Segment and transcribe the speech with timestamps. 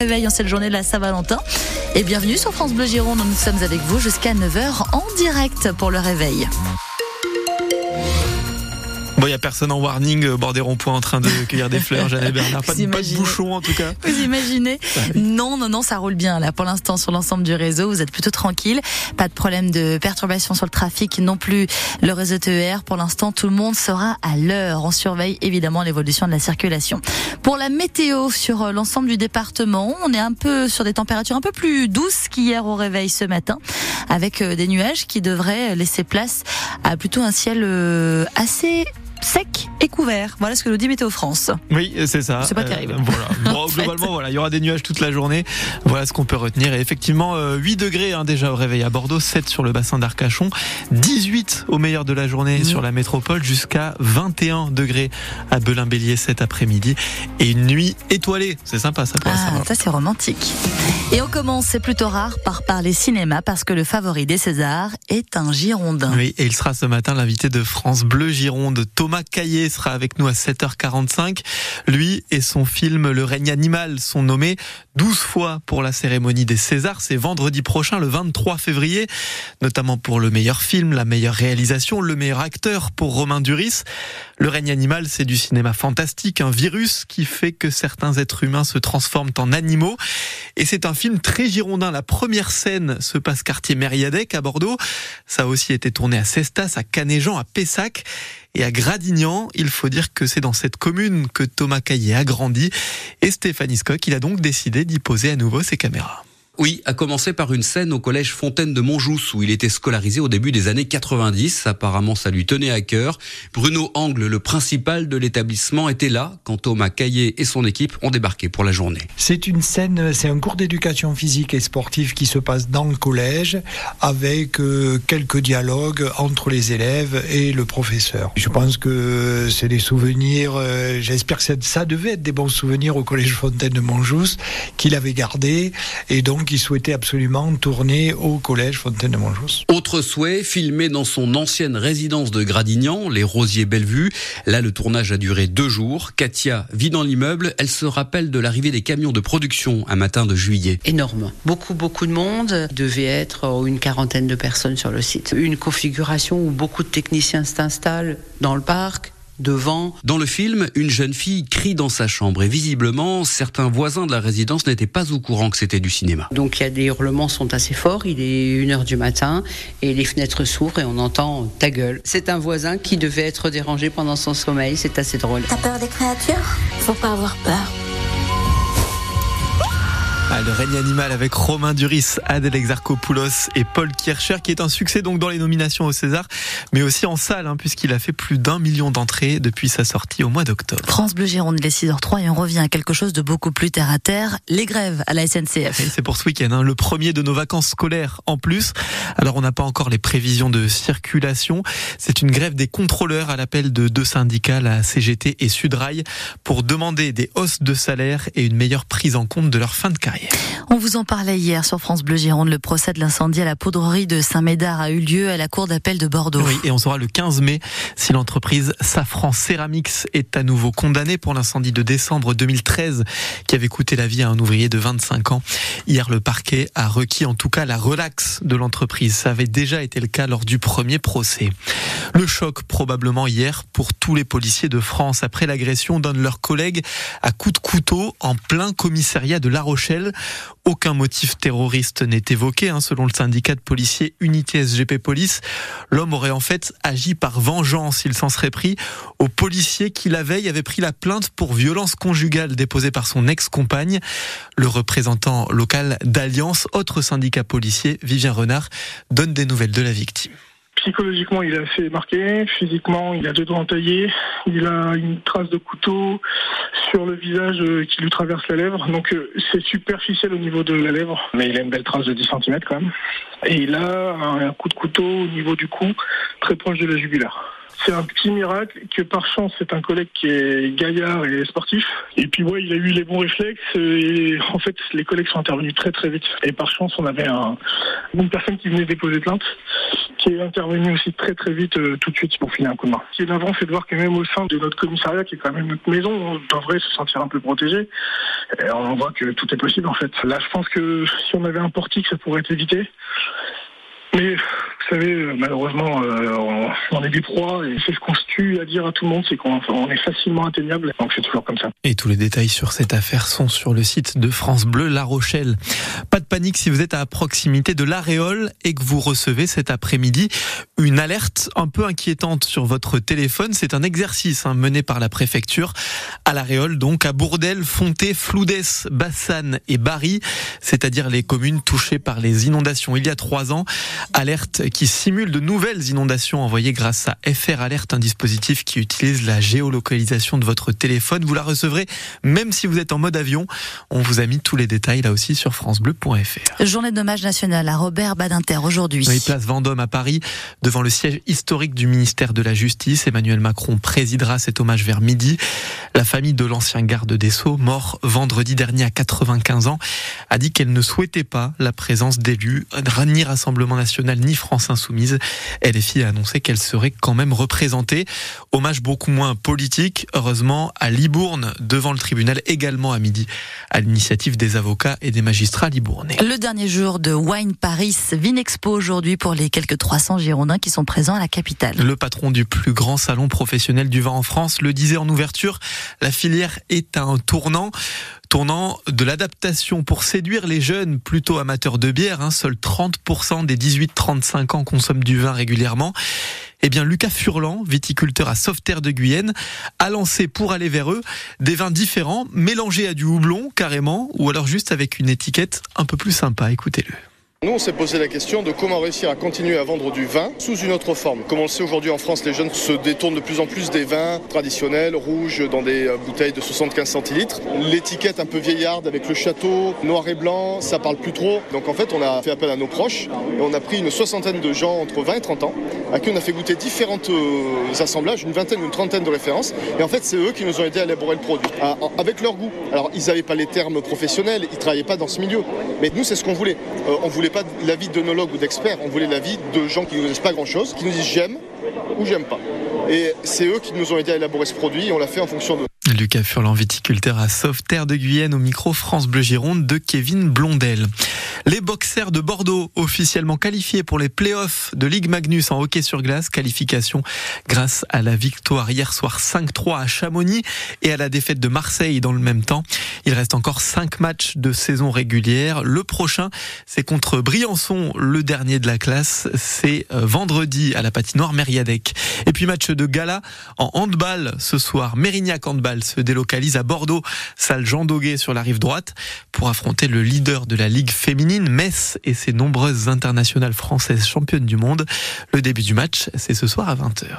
[0.00, 1.40] Réveil en cette journée de la Saint-Valentin.
[1.96, 3.18] Et bienvenue sur France Bleu Gironde.
[3.18, 6.46] Nous sommes avec vous jusqu'à 9h en direct pour le réveil.
[9.18, 11.68] Bon, il n'y a personne en warning, euh, bord des ronds-points en train de cueillir
[11.68, 12.62] des fleurs, Jeanne et Bernard.
[12.62, 13.18] Pas, de- pas de imaginez.
[13.18, 13.92] bouchon en tout cas.
[14.06, 14.78] Vous imaginez.
[15.16, 17.88] Non, non, non, ça roule bien là pour l'instant sur l'ensemble du réseau.
[17.88, 18.80] Vous êtes plutôt tranquille.
[19.16, 21.66] Pas de problème de perturbation sur le trafic, non plus
[22.00, 22.84] le réseau TER.
[22.84, 24.84] Pour l'instant, tout le monde sera à l'heure.
[24.84, 27.00] On surveille évidemment l'évolution de la circulation.
[27.42, 31.34] Pour la météo sur euh, l'ensemble du département, on est un peu sur des températures
[31.34, 33.58] un peu plus douces qu'hier au réveil ce matin,
[34.08, 36.44] avec euh, des nuages qui devraient laisser place
[36.84, 37.64] à plutôt un ciel
[38.36, 38.84] assez
[39.22, 40.36] sec et couvert.
[40.40, 41.50] Voilà ce que nous dit Météo France.
[41.70, 42.42] Oui, c'est ça.
[42.46, 42.94] C'est pas terrible.
[43.04, 43.28] voilà.
[43.52, 43.82] Bon, fait.
[43.82, 45.44] globalement, voilà, il y aura des nuages toute la journée.
[45.84, 46.74] Voilà ce qu'on peut retenir.
[46.74, 49.98] Et effectivement, euh, 8 degrés hein, déjà au réveil à Bordeaux, 7 sur le bassin
[49.98, 50.50] d'Arcachon,
[50.92, 52.64] 18 au meilleur de la journée Mhm.
[52.64, 55.10] sur la métropole, jusqu'à 21 degrés
[55.50, 56.94] à Belin-Bélier cet après-midi.
[57.38, 58.58] Et une nuit étoilée.
[58.64, 59.64] C'est sympa ça pour Ah, Saint-Valentin.
[59.74, 60.52] ça c'est romantique.
[61.12, 64.90] Et on commence, c'est plutôt rare, par parler cinéma parce que le favori des Césars
[65.08, 66.12] est un Girondin.
[66.16, 68.84] Oui, et il sera ce matin l'invité de France Bleu Gironde.
[68.94, 71.40] Thomas Caillé sera avec nous à 7h45.
[71.86, 74.56] Lui et son film Le règne animal sont nommés
[74.96, 77.00] 12 fois pour la cérémonie des Césars.
[77.00, 79.06] C'est vendredi prochain, le 23 février,
[79.62, 83.82] notamment pour le meilleur film, la meilleure réalisation, le meilleur acteur pour Romain Duris.
[84.38, 88.64] Le règne animal, c'est du cinéma fantastique, un virus qui fait que certains êtres humains
[88.64, 89.96] se transforment en animaux.
[90.56, 91.90] Et c'est un film très girondin.
[91.90, 94.76] La première scène se passe quartier Mériadec à Bordeaux.
[95.26, 98.04] Ça a aussi été tourné à Cestas, à Canéjean, à Pessac
[98.54, 99.48] et à Gradignan.
[99.54, 102.70] Il faut dire que c'est dans cette commune que Thomas Caillé a grandi.
[103.22, 106.24] Et Stéphanie Skock, il a donc décidé d'y poser à nouveau ses caméras.
[106.60, 110.18] Oui, à commencer par une scène au collège Fontaine de Montjous où il était scolarisé
[110.18, 111.68] au début des années 90.
[111.68, 113.20] Apparemment, ça lui tenait à cœur.
[113.54, 118.10] Bruno Angle, le principal de l'établissement, était là quand Thomas Caillé et son équipe ont
[118.10, 119.02] débarqué pour la journée.
[119.16, 122.96] C'est une scène, c'est un cours d'éducation physique et sportive qui se passe dans le
[122.96, 123.58] collège
[124.00, 128.32] avec euh, quelques dialogues entre les élèves et le professeur.
[128.34, 132.96] Je pense que c'est des souvenirs, euh, j'espère que ça, devait être des bons souvenirs
[132.96, 134.36] au collège Fontaine de Montjous
[134.76, 135.72] qu'il avait gardé
[136.10, 139.64] et donc il souhaitait absolument tourner au collège Fontaine de Montjous.
[139.72, 144.10] Autre souhait, filmé dans son ancienne résidence de Gradignan, les Rosiers Bellevue.
[144.46, 146.12] Là, le tournage a duré deux jours.
[146.14, 147.54] Katia vit dans l'immeuble.
[147.58, 150.78] Elle se rappelle de l'arrivée des camions de production un matin de juillet.
[150.84, 151.32] énorme.
[151.44, 152.68] Beaucoup, beaucoup de monde.
[152.70, 155.34] Il devait être une quarantaine de personnes sur le site.
[155.36, 159.94] Une configuration où beaucoup de techniciens s'installent dans le parc, devant.
[160.04, 164.12] Dans le film, une jeune fille crie dans sa chambre et visiblement, certains voisins de
[164.12, 166.28] la résidence n'étaient pas au courant que c'était du cinéma.
[166.32, 168.06] Donc il y a des hurlements sont assez forts.
[168.06, 169.42] Il est 1h du matin
[169.82, 172.00] et les fenêtres s'ouvrent et on entend ta gueule.
[172.04, 174.76] C'est un voisin qui devait être dérangé pendant son sommeil.
[174.76, 175.42] C'est assez drôle.
[175.48, 176.34] T'as peur des créatures?
[176.80, 177.72] Faut pas avoir peur.
[180.44, 185.02] Le règne animal avec Romain Duris, Adèle Exarchopoulos et Paul Kircher, qui est un succès
[185.02, 186.26] donc dans les nominations au César,
[186.72, 190.22] mais aussi en salle, hein, puisqu'il a fait plus d'un million d'entrées depuis sa sortie
[190.22, 190.82] au mois d'octobre.
[190.86, 193.72] France Bleu Gironde, il est 6h03 et on revient à quelque chose de beaucoup plus
[193.72, 195.82] terre à terre, les grèves à la Et SNCF.
[195.92, 198.72] c'est pour ce week-end, hein, le premier de nos vacances scolaires en plus.
[199.16, 201.64] Alors on n'a pas encore les prévisions de circulation.
[201.98, 206.04] C'est une grève des contrôleurs à l'appel de deux syndicats, la CGT et Sudrail,
[206.44, 209.90] pour demander des hausses de salaire et une meilleure prise en compte de leur fin
[209.90, 210.27] de carrière.
[210.70, 212.50] On vous en parlait hier sur France Bleu Gironde.
[212.50, 215.66] Le procès de l'incendie à la poudrerie de Saint-Médard a eu lieu à la cour
[215.66, 216.42] d'appel de Bordeaux.
[216.42, 217.58] Oui, et on saura le 15 mai
[217.96, 223.04] si l'entreprise Safran Ceramics est à nouveau condamnée pour l'incendie de décembre 2013
[223.46, 225.42] qui avait coûté la vie à un ouvrier de 25 ans.
[225.86, 229.14] Hier, le parquet a requis en tout cas la relaxe de l'entreprise.
[229.14, 231.50] Ça avait déjà été le cas lors du premier procès.
[232.12, 236.42] Le choc probablement hier pour tous les policiers de France après l'agression d'un de leurs
[236.42, 236.84] collègues
[237.22, 240.07] à coups de couteau en plein commissariat de La Rochelle.
[240.64, 245.40] Aucun motif terroriste n'est évoqué, hein, selon le syndicat de policiers Unité SGP Police.
[245.90, 248.76] L'homme aurait en fait agi par vengeance, il s'en serait pris
[249.18, 253.28] au policier qui la veille avait pris la plainte pour violence conjugale déposée par son
[253.28, 254.00] ex-compagne.
[254.56, 258.68] Le représentant local d'Alliance, autre syndicat policier, Vivien Renard,
[259.10, 260.32] donne des nouvelles de la victime.
[260.82, 262.46] Psychologiquement, il est assez marqué.
[262.58, 264.12] Physiquement, il a deux dents taillées.
[264.46, 266.20] Il a une trace de couteau
[266.90, 268.86] sur le visage euh, qui lui traverse la lèvre.
[268.88, 271.20] Donc, euh, c'est superficiel au niveau de la lèvre.
[271.34, 272.92] Mais il a une belle trace de 10 cm quand même.
[273.46, 275.86] Et il a un coup de couteau au niveau du cou,
[276.40, 277.54] très proche de la jugulaire.
[277.84, 281.84] C'est un petit miracle que par chance c'est un collègue qui est gaillard et sportif.
[282.16, 285.38] Et puis ouais, il a eu les bons réflexes et en fait les collègues sont
[285.38, 286.24] intervenus très très vite.
[286.42, 287.56] Et par chance on avait un,
[288.14, 289.44] une personne qui venait déposer plainte
[290.18, 292.92] qui est intervenu aussi très très vite tout de suite pour filer un coup de
[292.92, 293.02] main.
[293.12, 295.36] Ce qui est navrant, c'est de voir que même au sein de notre commissariat, qui
[295.36, 297.88] est quand même notre maison, on devrait se sentir un peu protégé.
[298.74, 300.10] On voit que tout est possible en fait.
[300.24, 302.90] Là, je pense que si on avait un portique, ça pourrait être évité.
[304.14, 304.36] Mais
[304.88, 308.64] savez, euh, malheureusement, euh, on, est des proies et c'est ce qu'on se tue à
[308.64, 309.58] dire à tout le monde, c'est qu'on
[309.90, 310.92] est facilement atteignable.
[310.98, 311.70] Donc c'est toujours comme ça.
[311.84, 315.04] Et tous les détails sur cette affaire sont sur le site de France Bleu La
[315.04, 315.56] Rochelle.
[316.10, 319.70] Pas de panique si vous êtes à proximité de l'Aréole et que vous recevez cet
[319.70, 320.28] après-midi
[320.78, 323.52] une alerte un peu inquiétante sur votre téléphone.
[323.52, 325.72] C'est un exercice hein, mené par la préfecture
[326.24, 330.20] à l'Aréole, donc à Bourdel, Fonté, Floudès, Bassane et Bari,
[330.60, 333.64] c'est-à-dire les communes touchées par les inondations il y a trois ans.
[334.12, 339.26] Alerte qui simule de nouvelles inondations envoyées grâce à FR Alerte, un dispositif qui utilise
[339.26, 341.24] la géolocalisation de votre téléphone.
[341.24, 341.86] Vous la recevrez
[342.22, 343.46] même si vous êtes en mode avion.
[343.90, 346.64] On vous a mis tous les détails là aussi sur francebleu.fr.
[346.64, 349.06] Journée d'hommage national à Robert Badinter aujourd'hui.
[349.08, 350.20] Oui, place Vendôme à Paris,
[350.62, 353.06] devant le siège historique du ministère de la Justice.
[353.06, 355.38] Emmanuel Macron présidera cet hommage vers midi.
[355.94, 359.78] La famille de l'ancien garde des Sceaux, mort vendredi dernier à 95 ans,
[360.30, 362.66] a dit qu'elle ne souhaitait pas la présence d'élus,
[363.06, 364.34] ni Rassemblement national, ni
[364.68, 365.18] France Insoumise.
[365.64, 368.04] LFI a annoncé qu'elle serait quand même représentée.
[368.52, 373.26] Hommage beaucoup moins politique, heureusement, à Libourne, devant le tribunal, également à midi,
[373.70, 376.16] à l'initiative des avocats et des magistrats libournais.
[376.20, 380.84] Le dernier jour de Wine Paris, Vinexpo aujourd'hui pour les quelques 300 Girondins qui sont
[380.84, 381.76] présents à la capitale.
[381.76, 385.58] Le patron du plus grand salon professionnel du vin en France le disait en ouverture,
[386.00, 387.70] la filière est un tournant
[388.28, 392.20] tournant de l'adaptation pour séduire les jeunes plutôt amateurs de bière.
[392.20, 395.92] Hein, seuls 30% des 18-35 ans consomment du vin régulièrement.
[396.62, 399.32] Eh bien, Lucas Furlan, viticulteur à Sauveterre de Guyenne,
[399.78, 401.02] a lancé pour aller vers eux
[401.40, 405.84] des vins différents, mélangés à du houblon carrément, ou alors juste avec une étiquette un
[405.84, 406.50] peu plus sympa.
[406.50, 407.07] Écoutez-le.
[407.44, 410.32] Nous, on s'est posé la question de comment réussir à continuer à vendre du vin
[410.38, 411.20] sous une autre forme.
[411.28, 413.70] Comme on le sait aujourd'hui en France, les jeunes se détournent de plus en plus
[413.70, 417.40] des vins traditionnels, rouges, dans des euh, bouteilles de 75 centilitres.
[417.70, 421.38] L'étiquette un peu vieillarde avec le château, noir et blanc, ça parle plus trop.
[421.52, 423.92] Donc en fait, on a fait appel à nos proches et on a pris une
[423.92, 425.54] soixantaine de gens entre 20 et 30 ans
[425.92, 429.54] à qui on a fait goûter différents euh, assemblages, une vingtaine une trentaine de références.
[429.78, 431.48] Et en fait, c'est eux qui nous ont aidé à élaborer le produit,
[431.96, 432.50] avec leur goût.
[432.72, 435.42] Alors, ils n'avaient pas les termes professionnels, ils ne travaillaient pas dans ce milieu.
[435.80, 436.56] Mais nous, c'est ce qu'on voulait.
[436.88, 436.96] Euh,
[437.30, 440.74] pas l'avis d'onologues ou d'experts, on voulait l'avis de gens qui ne connaissent pas grand-chose,
[440.74, 441.38] qui nous disent j'aime
[441.98, 442.38] ou j'aime pas.
[442.88, 445.20] Et c'est eux qui nous ont aidé à élaborer ce produit et on l'a fait
[445.20, 449.66] en fonction de Lucas Furlan, viticulteur à Sauveterre de Guyenne, au micro France Bleu Gironde
[449.66, 450.86] de Kevin Blondel.
[451.46, 456.02] Les boxers de Bordeaux, officiellement qualifiés pour les playoffs de Ligue Magnus en hockey sur
[456.02, 457.02] glace, qualification
[457.48, 460.42] grâce à la victoire hier soir 5-3 à Chamonix
[460.82, 462.62] et à la défaite de Marseille dans le même temps.
[463.06, 465.62] Il reste encore 5 matchs de saison régulière.
[465.62, 466.30] Le prochain,
[466.66, 469.28] c'est contre Briançon, le dernier de la classe.
[469.34, 471.94] C'est euh, vendredi à la patinoire Mériadec.
[472.28, 473.22] Et puis match de gala
[473.56, 474.98] en handball ce soir.
[474.98, 477.00] Mérignac handball se délocalise à Bordeaux,
[477.36, 478.94] salle Jean Doguet sur la rive droite,
[479.32, 484.44] pour affronter le leader de la Ligue féminine, Metz, et ses nombreuses internationales françaises championnes
[484.44, 484.84] du monde.
[485.32, 487.18] Le début du match, c'est ce soir à 20h.